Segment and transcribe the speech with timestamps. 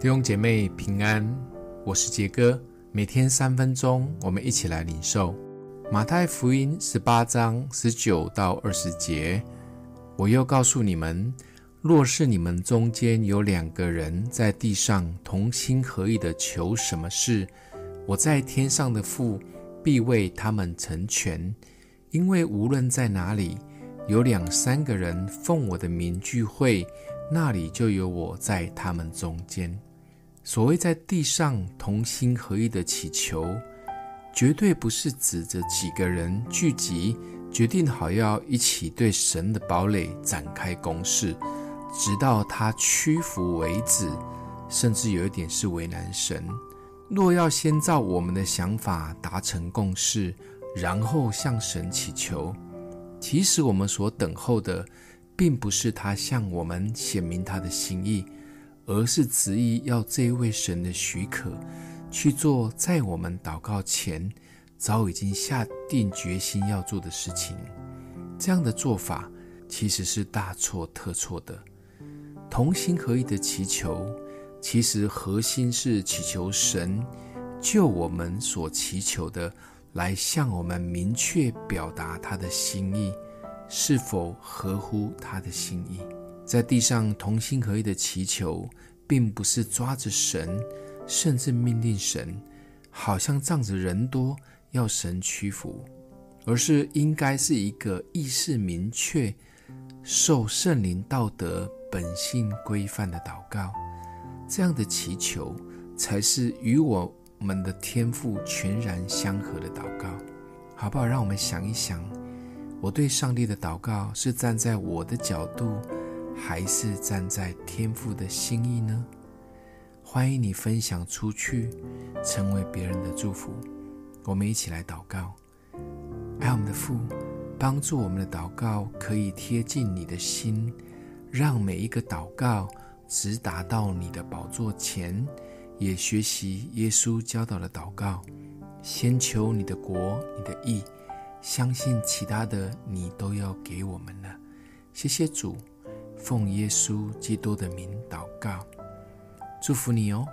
[0.00, 1.22] 弟兄姐妹平安，
[1.84, 2.58] 我是杰哥。
[2.90, 5.36] 每天三分钟，我们一起来领受
[5.92, 9.42] 马太福音十八章十九到二十节。
[10.16, 11.30] 我又告诉你们，
[11.82, 17.46] 若是你们中间有两个人在地上同心合意的求什么事，
[18.06, 19.38] 我在天上的父
[19.84, 21.54] 必为他们成全。
[22.10, 23.58] 因为无论在哪里
[24.08, 26.86] 有两三个人奉我的名聚会，
[27.30, 29.78] 那里就有我在他们中间。
[30.52, 33.46] 所谓在地上同心合意的祈求，
[34.34, 37.16] 绝对不是指着几个人聚集，
[37.52, 41.36] 决定好要一起对神的堡垒展开攻势，
[41.96, 44.10] 直到他屈服为止，
[44.68, 46.44] 甚至有一点是为难神。
[47.08, 50.34] 若要先照我们的想法达成共识，
[50.74, 52.52] 然后向神祈求，
[53.20, 54.84] 其实我们所等候的，
[55.36, 58.24] 并不是他向我们显明他的心意。
[58.86, 61.52] 而是执意要这位神的许可
[62.10, 64.30] 去做，在我们祷告前
[64.76, 67.56] 早已经下定决心要做的事情。
[68.38, 69.30] 这样的做法
[69.68, 71.56] 其实是大错特错的。
[72.50, 74.04] 同心合意的祈求，
[74.60, 77.00] 其实核心是祈求神
[77.60, 79.52] 就我们所祈求的
[79.92, 83.12] 来向我们明确表达他的心意，
[83.68, 86.00] 是否合乎他的心意。
[86.50, 88.68] 在地上同心合意的祈求，
[89.06, 90.60] 并不是抓着神，
[91.06, 92.36] 甚至命令神，
[92.90, 94.34] 好像仗着人多
[94.72, 95.84] 要神屈服，
[96.44, 99.32] 而是应该是一个意识明确、
[100.02, 103.72] 受圣灵道德本性规范的祷告。
[104.48, 105.54] 这样的祈求，
[105.96, 110.08] 才是与我们的天赋全然相合的祷告，
[110.74, 111.06] 好不好？
[111.06, 112.04] 让我们想一想，
[112.80, 115.80] 我对上帝的祷告是站在我的角度。
[116.42, 119.04] 还是站在天父的心意呢？
[120.02, 121.70] 欢迎你分享出去，
[122.24, 123.52] 成为别人的祝福。
[124.24, 125.34] 我们一起来祷告，
[126.40, 126.98] 爱我们的父，
[127.58, 130.72] 帮助我们的祷告可以贴近你的心，
[131.30, 132.68] 让每一个祷告
[133.06, 135.26] 直达到你的宝座前。
[135.78, 138.20] 也学习耶稣教导的祷告，
[138.82, 140.82] 先求你的国、你的义，
[141.40, 144.28] 相信其他的你都要给我们了。
[144.92, 145.56] 谢谢主。
[146.22, 148.64] 奉耶稣基督的名祷告，
[149.62, 150.24] 祝福你哦。